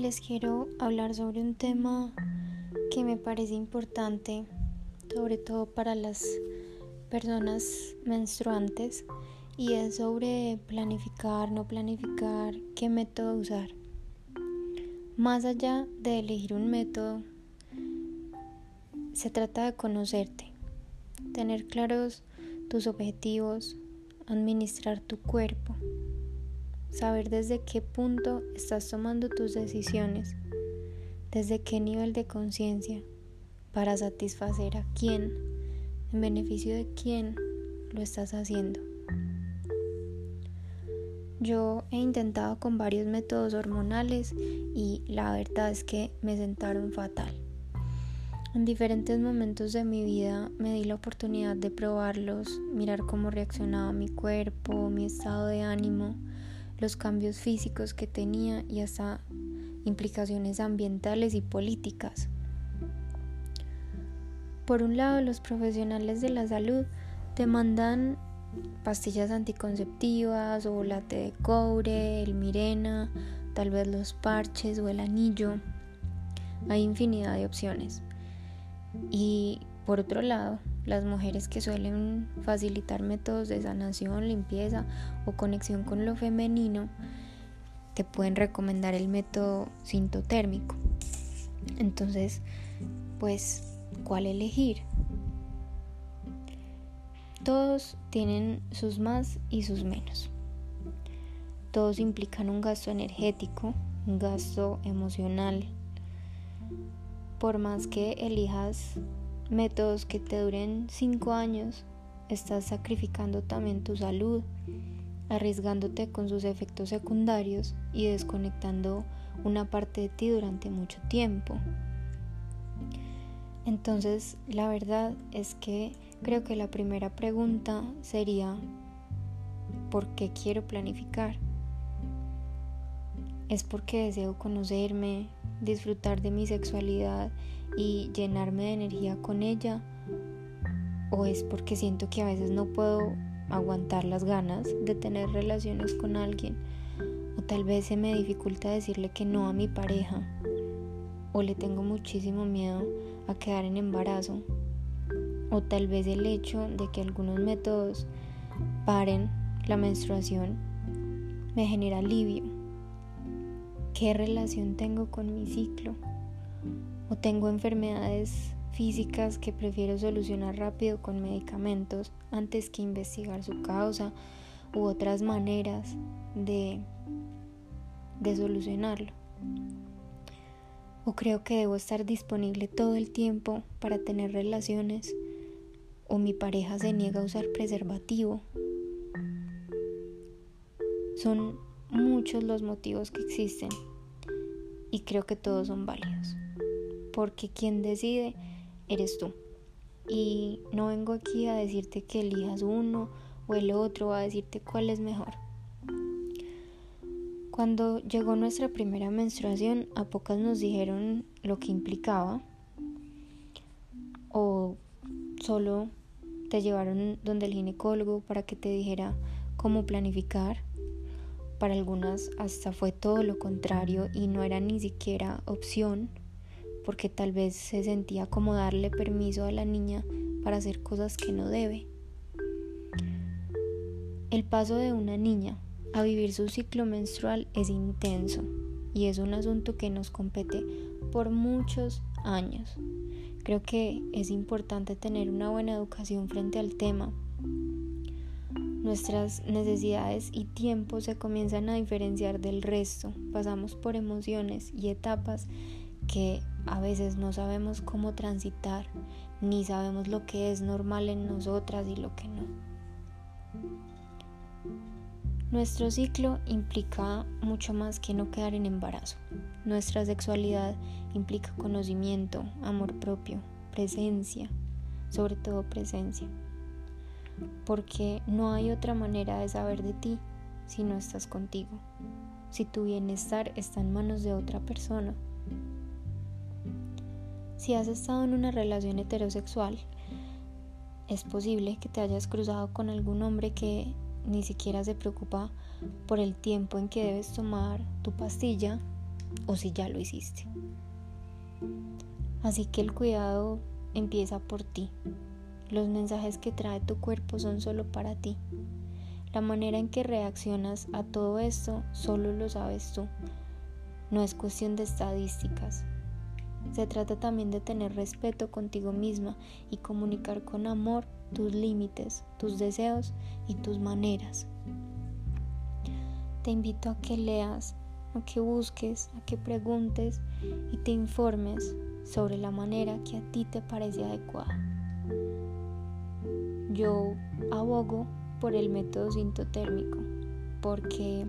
Les 0.00 0.20
quiero 0.20 0.68
hablar 0.80 1.14
sobre 1.14 1.40
un 1.40 1.54
tema 1.54 2.12
que 2.90 3.04
me 3.04 3.16
parece 3.16 3.54
importante, 3.54 4.44
sobre 5.14 5.38
todo 5.38 5.66
para 5.66 5.94
las 5.94 6.26
personas 7.10 7.94
menstruantes, 8.04 9.04
y 9.56 9.74
es 9.74 9.96
sobre 9.96 10.58
planificar, 10.66 11.52
no 11.52 11.66
planificar, 11.66 12.54
qué 12.74 12.88
método 12.90 13.36
usar. 13.36 13.70
Más 15.16 15.44
allá 15.44 15.86
de 16.00 16.18
elegir 16.18 16.52
un 16.52 16.70
método, 16.70 17.22
se 19.14 19.30
trata 19.30 19.64
de 19.64 19.74
conocerte, 19.74 20.52
tener 21.32 21.66
claros 21.66 22.24
tus 22.68 22.88
objetivos, 22.88 23.76
administrar 24.26 25.00
tu 25.00 25.18
cuerpo, 25.18 25.76
saber 26.94 27.28
desde 27.28 27.60
qué 27.60 27.82
punto 27.82 28.42
estás 28.54 28.88
tomando 28.88 29.28
tus 29.28 29.54
decisiones, 29.54 30.36
desde 31.32 31.60
qué 31.60 31.80
nivel 31.80 32.12
de 32.12 32.26
conciencia, 32.26 33.02
para 33.72 33.96
satisfacer 33.96 34.76
a 34.76 34.86
quién, 34.94 35.32
en 36.12 36.20
beneficio 36.20 36.74
de 36.74 36.86
quién 36.94 37.34
lo 37.92 38.00
estás 38.00 38.32
haciendo. 38.32 38.80
Yo 41.40 41.82
he 41.90 41.96
intentado 41.96 42.60
con 42.60 42.78
varios 42.78 43.06
métodos 43.06 43.54
hormonales 43.54 44.32
y 44.32 45.02
la 45.08 45.32
verdad 45.32 45.70
es 45.70 45.82
que 45.82 46.12
me 46.22 46.36
sentaron 46.36 46.92
fatal. 46.92 47.34
En 48.54 48.64
diferentes 48.64 49.18
momentos 49.18 49.72
de 49.72 49.84
mi 49.84 50.04
vida 50.04 50.48
me 50.58 50.72
di 50.72 50.84
la 50.84 50.94
oportunidad 50.94 51.56
de 51.56 51.72
probarlos, 51.72 52.60
mirar 52.72 53.00
cómo 53.00 53.30
reaccionaba 53.30 53.92
mi 53.92 54.08
cuerpo, 54.08 54.90
mi 54.90 55.06
estado 55.06 55.48
de 55.48 55.62
ánimo, 55.62 56.14
los 56.84 56.96
cambios 56.96 57.38
físicos 57.38 57.94
que 57.94 58.06
tenía 58.06 58.62
y 58.68 58.80
hasta 58.80 59.22
implicaciones 59.86 60.60
ambientales 60.60 61.32
y 61.32 61.40
políticas. 61.40 62.28
Por 64.66 64.82
un 64.82 64.98
lado, 64.98 65.22
los 65.22 65.40
profesionales 65.40 66.20
de 66.20 66.28
la 66.28 66.46
salud 66.46 66.84
te 67.34 67.46
mandan 67.46 68.18
pastillas 68.82 69.30
anticonceptivas 69.30 70.66
o 70.66 70.84
la 70.84 71.00
té 71.00 71.16
de 71.16 71.32
cobre, 71.40 72.22
el 72.22 72.34
mirena, 72.34 73.10
tal 73.54 73.70
vez 73.70 73.86
los 73.86 74.12
parches 74.12 74.78
o 74.78 74.90
el 74.90 75.00
anillo. 75.00 75.54
Hay 76.68 76.82
infinidad 76.82 77.36
de 77.36 77.46
opciones. 77.46 78.02
Y 79.10 79.60
por 79.86 80.00
otro 80.00 80.20
lado, 80.20 80.58
las 80.86 81.04
mujeres 81.04 81.48
que 81.48 81.60
suelen 81.60 82.28
facilitar 82.42 83.02
métodos 83.02 83.48
de 83.48 83.62
sanación, 83.62 84.28
limpieza 84.28 84.84
o 85.24 85.32
conexión 85.32 85.84
con 85.84 86.04
lo 86.04 86.16
femenino, 86.16 86.88
te 87.94 88.04
pueden 88.04 88.36
recomendar 88.36 88.94
el 88.94 89.08
método 89.08 89.68
sintotérmico. 89.82 90.76
Entonces, 91.78 92.42
pues, 93.18 93.78
¿cuál 94.04 94.26
elegir? 94.26 94.78
Todos 97.44 97.96
tienen 98.10 98.60
sus 98.70 98.98
más 98.98 99.38
y 99.50 99.62
sus 99.62 99.84
menos. 99.84 100.30
Todos 101.70 101.98
implican 101.98 102.50
un 102.50 102.60
gasto 102.60 102.90
energético, 102.90 103.74
un 104.06 104.18
gasto 104.18 104.80
emocional, 104.84 105.64
por 107.38 107.58
más 107.58 107.86
que 107.86 108.12
elijas 108.12 108.94
métodos 109.54 110.04
que 110.04 110.18
te 110.18 110.40
duren 110.40 110.88
5 110.90 111.32
años, 111.32 111.84
estás 112.28 112.64
sacrificando 112.64 113.42
también 113.42 113.84
tu 113.84 113.96
salud, 113.96 114.42
arriesgándote 115.28 116.10
con 116.10 116.28
sus 116.28 116.44
efectos 116.44 116.88
secundarios 116.90 117.74
y 117.92 118.06
desconectando 118.06 119.04
una 119.44 119.70
parte 119.70 120.02
de 120.02 120.08
ti 120.08 120.28
durante 120.28 120.70
mucho 120.70 120.98
tiempo. 121.08 121.58
Entonces, 123.64 124.36
la 124.48 124.68
verdad 124.68 125.14
es 125.32 125.54
que 125.54 125.92
creo 126.22 126.44
que 126.44 126.56
la 126.56 126.70
primera 126.70 127.14
pregunta 127.14 127.82
sería, 128.02 128.56
¿por 129.90 130.08
qué 130.08 130.32
quiero 130.32 130.66
planificar? 130.66 131.36
¿Es 133.54 133.62
porque 133.62 134.06
deseo 134.06 134.36
conocerme, 134.36 135.28
disfrutar 135.60 136.20
de 136.20 136.32
mi 136.32 136.44
sexualidad 136.44 137.30
y 137.76 138.10
llenarme 138.12 138.64
de 138.64 138.72
energía 138.72 139.16
con 139.22 139.44
ella? 139.44 139.80
¿O 141.12 141.24
es 141.24 141.44
porque 141.44 141.76
siento 141.76 142.10
que 142.10 142.22
a 142.22 142.24
veces 142.24 142.50
no 142.50 142.66
puedo 142.66 143.14
aguantar 143.50 144.02
las 144.02 144.24
ganas 144.24 144.66
de 144.84 144.96
tener 144.96 145.30
relaciones 145.30 145.94
con 145.94 146.16
alguien? 146.16 146.56
¿O 147.38 147.42
tal 147.42 147.62
vez 147.62 147.84
se 147.84 147.96
me 147.96 148.12
dificulta 148.16 148.72
decirle 148.72 149.10
que 149.10 149.24
no 149.24 149.46
a 149.46 149.52
mi 149.52 149.68
pareja? 149.68 150.20
¿O 151.30 151.40
le 151.40 151.54
tengo 151.54 151.84
muchísimo 151.84 152.44
miedo 152.44 152.82
a 153.28 153.36
quedar 153.36 153.64
en 153.64 153.76
embarazo? 153.76 154.42
¿O 155.52 155.62
tal 155.62 155.86
vez 155.86 156.08
el 156.08 156.26
hecho 156.26 156.66
de 156.76 156.90
que 156.90 157.02
algunos 157.02 157.38
métodos 157.38 158.08
paren 158.84 159.30
la 159.68 159.76
menstruación 159.76 160.58
me 161.54 161.68
genera 161.68 161.98
alivio? 161.98 162.53
¿Qué 163.94 164.12
relación 164.12 164.74
tengo 164.74 165.08
con 165.08 165.32
mi 165.36 165.46
ciclo? 165.46 165.94
¿O 167.08 167.14
tengo 167.14 167.48
enfermedades 167.48 168.52
físicas 168.72 169.38
que 169.38 169.52
prefiero 169.52 169.96
solucionar 169.98 170.56
rápido 170.56 171.00
con 171.00 171.22
medicamentos 171.22 172.10
antes 172.32 172.70
que 172.70 172.82
investigar 172.82 173.44
su 173.44 173.62
causa 173.62 174.12
u 174.74 174.80
otras 174.80 175.22
maneras 175.22 175.96
de, 176.34 176.80
de 178.18 178.36
solucionarlo? 178.36 179.12
¿O 181.04 181.14
creo 181.14 181.44
que 181.44 181.58
debo 181.58 181.76
estar 181.76 182.04
disponible 182.04 182.66
todo 182.66 182.96
el 182.96 183.12
tiempo 183.12 183.62
para 183.78 184.00
tener 184.00 184.32
relaciones? 184.32 185.14
¿O 186.08 186.18
mi 186.18 186.32
pareja 186.32 186.80
se 186.80 186.92
niega 186.92 187.20
a 187.20 187.24
usar 187.24 187.44
preservativo? 187.52 188.40
Son 191.14 191.60
muchos 191.94 192.42
los 192.44 192.62
motivos 192.62 193.10
que 193.10 193.22
existen 193.22 193.70
y 194.90 195.00
creo 195.00 195.24
que 195.24 195.36
todos 195.36 195.68
son 195.68 195.86
válidos. 195.86 196.36
Porque 197.12 197.48
quien 197.48 197.82
decide 197.82 198.34
eres 198.88 199.18
tú. 199.18 199.32
Y 200.08 200.60
no 200.72 200.88
vengo 200.88 201.12
aquí 201.12 201.46
a 201.46 201.54
decirte 201.54 202.02
que 202.02 202.20
elijas 202.20 202.62
uno 202.62 203.08
o 203.46 203.54
el 203.54 203.72
otro, 203.72 204.12
a 204.12 204.20
decirte 204.20 204.60
cuál 204.60 204.90
es 204.90 205.00
mejor. 205.00 205.32
Cuando 207.50 208.00
llegó 208.00 208.34
nuestra 208.34 208.68
primera 208.68 209.10
menstruación, 209.10 209.86
a 209.94 210.04
pocas 210.04 210.38
nos 210.38 210.58
dijeron 210.58 211.24
lo 211.44 211.60
que 211.60 211.70
implicaba 211.70 212.42
o 214.30 214.76
solo 215.40 215.88
te 216.50 216.62
llevaron 216.62 217.18
donde 217.22 217.46
el 217.46 217.52
ginecólogo 217.52 218.20
para 218.20 218.42
que 218.42 218.56
te 218.56 218.68
dijera 218.70 219.14
cómo 219.56 219.86
planificar 219.86 220.63
para 221.58 221.74
algunas 221.74 222.30
hasta 222.38 222.72
fue 222.72 222.92
todo 222.92 223.22
lo 223.22 223.38
contrario 223.38 224.08
y 224.12 224.28
no 224.28 224.42
era 224.42 224.60
ni 224.60 224.80
siquiera 224.80 225.42
opción 225.46 226.10
porque 226.84 227.08
tal 227.08 227.32
vez 227.32 227.56
se 227.56 227.82
sentía 227.82 228.26
como 228.26 228.54
darle 228.54 228.90
permiso 228.90 229.44
a 229.44 229.52
la 229.52 229.64
niña 229.64 230.04
para 230.42 230.58
hacer 230.58 230.82
cosas 230.82 231.16
que 231.16 231.32
no 231.32 231.48
debe. 231.48 231.86
El 234.30 234.44
paso 234.44 234.76
de 234.76 234.92
una 234.92 235.16
niña 235.16 235.58
a 235.92 236.02
vivir 236.02 236.32
su 236.32 236.48
ciclo 236.48 236.84
menstrual 236.86 237.48
es 237.54 237.70
intenso 237.70 238.42
y 238.92 239.06
es 239.06 239.18
un 239.18 239.32
asunto 239.32 239.76
que 239.76 239.90
nos 239.90 240.10
compete 240.10 240.64
por 241.10 241.30
muchos 241.30 242.02
años. 242.24 242.76
Creo 243.44 243.62
que 243.62 244.02
es 244.12 244.30
importante 244.30 244.96
tener 244.96 245.30
una 245.30 245.50
buena 245.50 245.74
educación 245.74 246.28
frente 246.28 246.58
al 246.58 246.74
tema 246.74 247.12
Nuestras 248.84 249.42
necesidades 249.46 250.28
y 250.30 250.44
tiempos 250.44 251.04
se 251.04 251.16
comienzan 251.16 251.70
a 251.70 251.74
diferenciar 251.74 252.38
del 252.38 252.60
resto. 252.60 253.14
Pasamos 253.32 253.76
por 253.76 253.96
emociones 253.96 254.74
y 254.76 254.90
etapas 254.90 255.46
que 256.06 256.42
a 256.66 256.80
veces 256.80 257.16
no 257.16 257.32
sabemos 257.32 257.80
cómo 257.80 258.12
transitar, 258.12 258.86
ni 259.40 259.64
sabemos 259.64 260.06
lo 260.06 260.26
que 260.26 260.52
es 260.52 260.60
normal 260.60 261.08
en 261.08 261.26
nosotras 261.26 261.88
y 261.88 261.96
lo 261.96 262.14
que 262.14 262.28
no. 262.28 262.42
Nuestro 265.50 265.90
ciclo 265.90 266.38
implica 266.44 267.24
mucho 267.40 267.72
más 267.72 267.98
que 267.98 268.12
no 268.12 268.30
quedar 268.30 268.52
en 268.52 268.66
embarazo. 268.66 269.16
Nuestra 269.64 270.04
sexualidad 270.04 270.74
implica 271.14 271.54
conocimiento, 271.56 272.44
amor 272.62 272.92
propio, 273.00 273.40
presencia, 273.72 274.50
sobre 275.08 275.36
todo 275.36 275.62
presencia 275.62 276.28
porque 277.64 278.22
no 278.26 278.52
hay 278.52 278.70
otra 278.70 278.94
manera 278.94 279.38
de 279.38 279.48
saber 279.48 279.82
de 279.82 279.92
ti 279.94 280.18
si 280.66 280.84
no 280.84 280.96
estás 280.96 281.26
contigo, 281.26 281.78
si 282.50 282.64
tu 282.64 282.84
bienestar 282.84 283.52
está 283.56 283.80
en 283.80 283.92
manos 283.92 284.22
de 284.22 284.34
otra 284.34 284.60
persona. 284.60 285.14
Si 287.56 287.74
has 287.74 287.88
estado 287.88 288.24
en 288.24 288.34
una 288.34 288.50
relación 288.50 288.98
heterosexual, 288.98 289.78
es 291.08 291.24
posible 291.24 291.78
que 291.80 291.88
te 291.88 292.00
hayas 292.00 292.26
cruzado 292.26 292.72
con 292.72 292.90
algún 292.90 293.22
hombre 293.22 293.52
que 293.52 293.92
ni 294.26 294.42
siquiera 294.42 294.84
se 294.84 294.94
preocupa 294.94 295.50
por 296.06 296.18
el 296.18 296.34
tiempo 296.34 296.78
en 296.78 296.88
que 296.88 297.04
debes 297.04 297.32
tomar 297.32 297.80
tu 298.02 298.12
pastilla 298.12 298.78
o 299.46 299.56
si 299.56 299.72
ya 299.72 299.88
lo 299.88 299.98
hiciste. 299.98 300.46
Así 302.42 302.66
que 302.66 302.80
el 302.80 302.92
cuidado 302.92 303.58
empieza 303.94 304.38
por 304.38 304.62
ti. 304.62 304.90
Los 305.70 305.88
mensajes 305.88 306.38
que 306.38 306.52
trae 306.52 306.80
tu 306.80 307.00
cuerpo 307.00 307.38
son 307.38 307.60
solo 307.60 307.84
para 307.90 308.14
ti. 308.14 308.36
La 309.32 309.40
manera 309.40 309.78
en 309.78 309.88
que 309.88 310.02
reaccionas 310.02 310.86
a 310.92 311.02
todo 311.02 311.38
esto 311.38 311.82
solo 311.92 312.32
lo 312.32 312.48
sabes 312.48 312.92
tú. 312.92 313.08
No 314.10 314.22
es 314.22 314.34
cuestión 314.34 314.76
de 314.76 314.84
estadísticas. 314.84 315.84
Se 316.72 316.86
trata 316.86 317.16
también 317.16 317.50
de 317.50 317.60
tener 317.60 317.94
respeto 317.94 318.50
contigo 318.50 318.92
misma 318.92 319.36
y 319.70 319.78
comunicar 319.78 320.44
con 320.44 320.66
amor 320.66 321.04
tus 321.32 321.54
límites, 321.54 322.24
tus 322.38 322.58
deseos 322.58 323.12
y 323.48 323.54
tus 323.54 323.78
maneras. 323.78 324.46
Te 326.42 326.50
invito 326.50 326.90
a 326.90 327.00
que 327.00 327.16
leas, 327.16 327.74
a 328.14 328.24
que 328.24 328.38
busques, 328.40 329.10
a 329.16 329.24
que 329.24 329.36
preguntes 329.36 330.20
y 330.72 330.76
te 330.78 330.90
informes 330.90 331.74
sobre 332.04 332.38
la 332.38 332.50
manera 332.50 332.98
que 333.02 333.16
a 333.16 333.32
ti 333.32 333.44
te 333.46 333.62
parece 333.62 334.04
adecuada. 334.04 334.73
Yo 336.74 337.14
abogo 337.52 338.04
por 338.40 338.56
el 338.56 338.68
método 338.68 339.12
sintotérmico 339.12 339.98
porque 340.60 341.24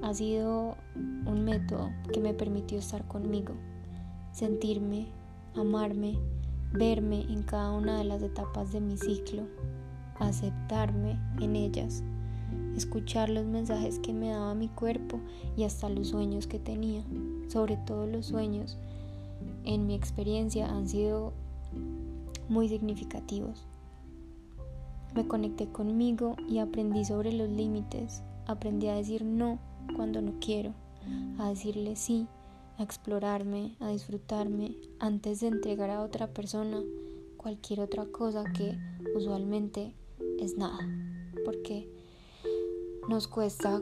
ha 0.00 0.14
sido 0.14 0.76
un 0.94 1.44
método 1.44 1.90
que 2.12 2.20
me 2.20 2.34
permitió 2.34 2.78
estar 2.78 3.04
conmigo, 3.08 3.54
sentirme, 4.30 5.08
amarme, 5.56 6.20
verme 6.72 7.22
en 7.22 7.42
cada 7.42 7.72
una 7.72 7.98
de 7.98 8.04
las 8.04 8.22
etapas 8.22 8.70
de 8.70 8.80
mi 8.80 8.96
ciclo, 8.96 9.42
aceptarme 10.20 11.18
en 11.40 11.56
ellas, 11.56 12.04
escuchar 12.76 13.30
los 13.30 13.46
mensajes 13.46 13.98
que 13.98 14.12
me 14.12 14.28
daba 14.28 14.54
mi 14.54 14.68
cuerpo 14.68 15.18
y 15.56 15.64
hasta 15.64 15.88
los 15.88 16.10
sueños 16.10 16.46
que 16.46 16.60
tenía, 16.60 17.02
sobre 17.48 17.76
todo 17.76 18.06
los 18.06 18.26
sueños 18.26 18.78
en 19.64 19.88
mi 19.88 19.96
experiencia 19.96 20.70
han 20.70 20.86
sido 20.86 21.32
muy 22.48 22.68
significativos. 22.68 23.66
Me 25.14 25.26
conecté 25.26 25.68
conmigo 25.68 26.36
y 26.48 26.58
aprendí 26.58 27.04
sobre 27.04 27.32
los 27.32 27.48
límites. 27.48 28.22
Aprendí 28.46 28.88
a 28.88 28.94
decir 28.94 29.24
no 29.24 29.58
cuando 29.96 30.20
no 30.20 30.34
quiero, 30.40 30.74
a 31.38 31.48
decirle 31.48 31.96
sí, 31.96 32.26
a 32.78 32.82
explorarme, 32.82 33.76
a 33.80 33.88
disfrutarme 33.90 34.76
antes 34.98 35.40
de 35.40 35.48
entregar 35.48 35.90
a 35.90 36.02
otra 36.02 36.26
persona 36.26 36.82
cualquier 37.36 37.80
otra 37.80 38.06
cosa 38.06 38.44
que 38.52 38.76
usualmente 39.14 39.94
es 40.40 40.56
nada. 40.56 40.78
Porque 41.44 41.88
nos 43.08 43.28
cuesta 43.28 43.80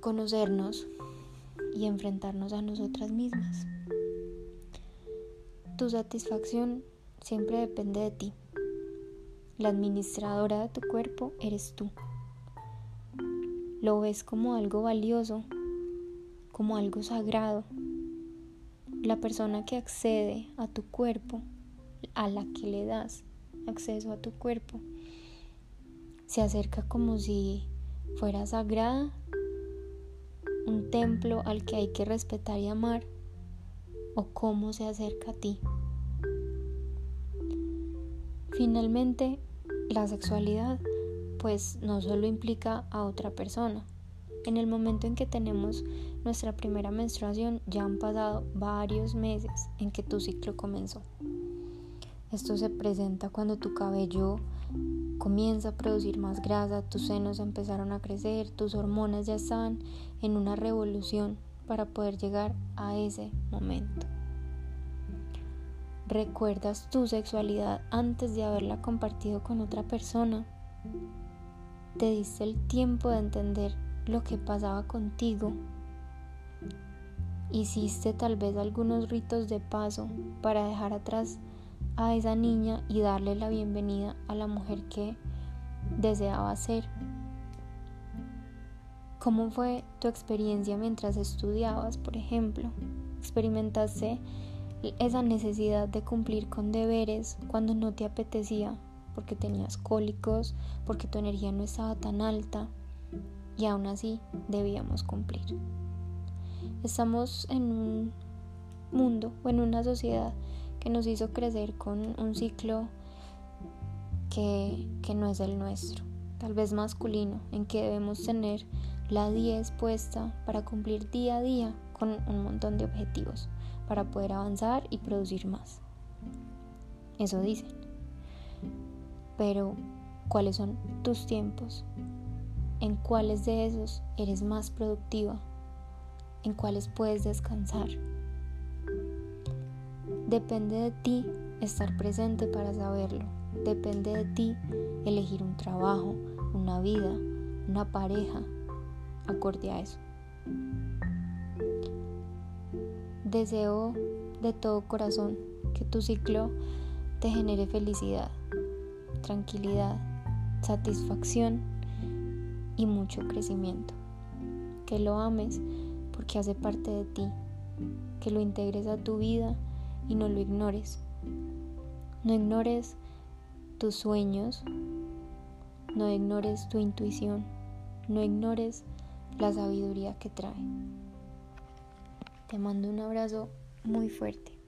conocernos 0.00 0.86
y 1.74 1.86
enfrentarnos 1.86 2.52
a 2.52 2.62
nosotras 2.62 3.10
mismas. 3.10 3.66
Tu 5.76 5.90
satisfacción 5.90 6.84
siempre 7.20 7.58
depende 7.58 8.00
de 8.00 8.10
ti. 8.10 8.32
La 9.60 9.68
administradora 9.68 10.62
de 10.62 10.68
tu 10.70 10.80
cuerpo 10.80 11.34
eres 11.38 11.74
tú. 11.76 11.90
Lo 13.82 14.00
ves 14.00 14.24
como 14.24 14.54
algo 14.54 14.80
valioso, 14.80 15.44
como 16.50 16.78
algo 16.78 17.02
sagrado. 17.02 17.64
La 19.02 19.20
persona 19.20 19.66
que 19.66 19.76
accede 19.76 20.48
a 20.56 20.66
tu 20.66 20.82
cuerpo, 20.84 21.42
a 22.14 22.30
la 22.30 22.46
que 22.54 22.68
le 22.68 22.86
das 22.86 23.22
acceso 23.66 24.12
a 24.12 24.16
tu 24.16 24.30
cuerpo, 24.30 24.80
se 26.24 26.40
acerca 26.40 26.88
como 26.88 27.18
si 27.18 27.66
fuera 28.16 28.46
sagrada, 28.46 29.12
un 30.66 30.90
templo 30.90 31.42
al 31.44 31.66
que 31.66 31.76
hay 31.76 31.92
que 31.92 32.06
respetar 32.06 32.58
y 32.58 32.68
amar 32.68 33.04
o 34.14 34.24
cómo 34.32 34.72
se 34.72 34.86
acerca 34.86 35.32
a 35.32 35.34
ti. 35.34 35.60
Finalmente, 38.52 39.38
la 39.90 40.06
sexualidad 40.06 40.78
pues 41.38 41.78
no 41.82 42.00
solo 42.00 42.26
implica 42.26 42.84
a 42.90 43.02
otra 43.02 43.30
persona. 43.30 43.84
En 44.44 44.56
el 44.56 44.66
momento 44.66 45.06
en 45.06 45.14
que 45.14 45.26
tenemos 45.26 45.84
nuestra 46.24 46.56
primera 46.56 46.90
menstruación 46.90 47.60
ya 47.66 47.84
han 47.84 47.98
pasado 47.98 48.44
varios 48.54 49.14
meses 49.14 49.50
en 49.78 49.90
que 49.90 50.02
tu 50.02 50.20
ciclo 50.20 50.56
comenzó. 50.56 51.02
Esto 52.30 52.56
se 52.56 52.70
presenta 52.70 53.30
cuando 53.30 53.56
tu 53.56 53.74
cabello 53.74 54.36
comienza 55.18 55.70
a 55.70 55.76
producir 55.76 56.18
más 56.18 56.40
grasa, 56.40 56.82
tus 56.82 57.08
senos 57.08 57.40
empezaron 57.40 57.90
a 57.92 58.00
crecer, 58.00 58.50
tus 58.50 58.74
hormonas 58.74 59.26
ya 59.26 59.34
están 59.34 59.80
en 60.22 60.36
una 60.36 60.56
revolución 60.56 61.36
para 61.66 61.86
poder 61.86 62.16
llegar 62.16 62.54
a 62.76 62.96
ese 62.96 63.30
momento. 63.50 64.06
¿Recuerdas 66.10 66.88
tu 66.90 67.06
sexualidad 67.06 67.82
antes 67.92 68.34
de 68.34 68.42
haberla 68.42 68.82
compartido 68.82 69.44
con 69.44 69.60
otra 69.60 69.84
persona? 69.84 70.44
¿Te 71.98 72.10
diste 72.10 72.42
el 72.42 72.66
tiempo 72.66 73.10
de 73.10 73.18
entender 73.18 73.76
lo 74.06 74.24
que 74.24 74.36
pasaba 74.36 74.88
contigo? 74.88 75.52
¿Hiciste 77.52 78.12
tal 78.12 78.34
vez 78.34 78.56
algunos 78.56 79.08
ritos 79.08 79.48
de 79.48 79.60
paso 79.60 80.08
para 80.42 80.66
dejar 80.66 80.94
atrás 80.94 81.38
a 81.94 82.16
esa 82.16 82.34
niña 82.34 82.82
y 82.88 83.02
darle 83.02 83.36
la 83.36 83.48
bienvenida 83.48 84.16
a 84.26 84.34
la 84.34 84.48
mujer 84.48 84.82
que 84.88 85.16
deseaba 85.96 86.56
ser? 86.56 86.88
¿Cómo 89.20 89.52
fue 89.52 89.84
tu 90.00 90.08
experiencia 90.08 90.76
mientras 90.76 91.16
estudiabas, 91.16 91.98
por 91.98 92.16
ejemplo? 92.16 92.68
¿Experimentaste 93.20 94.18
esa 94.98 95.22
necesidad 95.22 95.88
de 95.88 96.02
cumplir 96.02 96.48
con 96.48 96.72
deberes 96.72 97.36
cuando 97.48 97.74
no 97.74 97.92
te 97.92 98.04
apetecía, 98.04 98.74
porque 99.14 99.36
tenías 99.36 99.76
cólicos, 99.76 100.54
porque 100.86 101.06
tu 101.06 101.18
energía 101.18 101.52
no 101.52 101.62
estaba 101.62 101.94
tan 101.94 102.22
alta 102.22 102.68
y 103.56 103.66
aún 103.66 103.86
así 103.86 104.20
debíamos 104.48 105.02
cumplir. 105.02 105.44
Estamos 106.82 107.46
en 107.50 107.62
un 107.62 108.12
mundo 108.92 109.32
o 109.44 109.48
en 109.50 109.60
una 109.60 109.84
sociedad 109.84 110.32
que 110.80 110.88
nos 110.88 111.06
hizo 111.06 111.32
crecer 111.32 111.74
con 111.74 112.18
un 112.18 112.34
ciclo 112.34 112.88
que, 114.30 114.88
que 115.02 115.14
no 115.14 115.28
es 115.28 115.40
el 115.40 115.58
nuestro, 115.58 116.04
tal 116.38 116.54
vez 116.54 116.72
masculino, 116.72 117.40
en 117.52 117.66
que 117.66 117.82
debemos 117.82 118.24
tener 118.24 118.64
la 119.10 119.30
10 119.30 119.72
puesta 119.72 120.42
para 120.46 120.64
cumplir 120.64 121.10
día 121.10 121.36
a 121.36 121.42
día 121.42 121.74
con 121.92 122.16
un 122.26 122.44
montón 122.44 122.78
de 122.78 122.86
objetivos 122.86 123.48
para 123.90 124.04
poder 124.04 124.32
avanzar 124.32 124.86
y 124.88 124.98
producir 124.98 125.48
más. 125.48 125.80
Eso 127.18 127.40
dicen. 127.40 127.72
Pero, 129.36 129.74
¿cuáles 130.28 130.54
son 130.54 130.76
tus 131.02 131.26
tiempos? 131.26 131.84
¿En 132.78 132.94
cuáles 132.94 133.44
de 133.46 133.66
esos 133.66 134.00
eres 134.16 134.44
más 134.44 134.70
productiva? 134.70 135.40
¿En 136.44 136.54
cuáles 136.54 136.86
puedes 136.86 137.24
descansar? 137.24 137.88
Depende 140.28 140.76
de 140.76 140.90
ti 140.92 141.26
estar 141.60 141.96
presente 141.96 142.46
para 142.46 142.72
saberlo. 142.72 143.24
Depende 143.64 144.12
de 144.12 144.24
ti 144.24 144.56
elegir 145.04 145.42
un 145.42 145.56
trabajo, 145.56 146.14
una 146.54 146.80
vida, 146.80 147.12
una 147.66 147.90
pareja, 147.90 148.40
acorde 149.26 149.68
a 149.72 149.80
eso. 149.80 149.98
Deseo 153.30 153.94
de 154.42 154.52
todo 154.52 154.80
corazón 154.80 155.38
que 155.74 155.84
tu 155.84 156.02
ciclo 156.02 156.50
te 157.20 157.30
genere 157.30 157.68
felicidad, 157.68 158.28
tranquilidad, 159.22 159.96
satisfacción 160.62 161.60
y 162.76 162.86
mucho 162.86 163.20
crecimiento. 163.28 163.94
Que 164.84 164.98
lo 164.98 165.20
ames 165.20 165.60
porque 166.10 166.40
hace 166.40 166.56
parte 166.56 166.90
de 166.90 167.04
ti, 167.04 167.28
que 168.18 168.32
lo 168.32 168.40
integres 168.40 168.88
a 168.88 168.96
tu 168.96 169.18
vida 169.18 169.54
y 170.08 170.16
no 170.16 170.28
lo 170.28 170.40
ignores. 170.40 170.98
No 172.24 172.34
ignores 172.34 172.96
tus 173.78 173.94
sueños, 173.94 174.64
no 175.94 176.10
ignores 176.10 176.68
tu 176.68 176.80
intuición, 176.80 177.44
no 178.08 178.24
ignores 178.24 178.82
la 179.38 179.52
sabiduría 179.52 180.18
que 180.18 180.30
trae. 180.30 180.52
Te 182.50 182.58
mando 182.58 182.88
un 182.90 182.98
abrazo 182.98 183.48
muy 183.84 184.08
fuerte. 184.08 184.59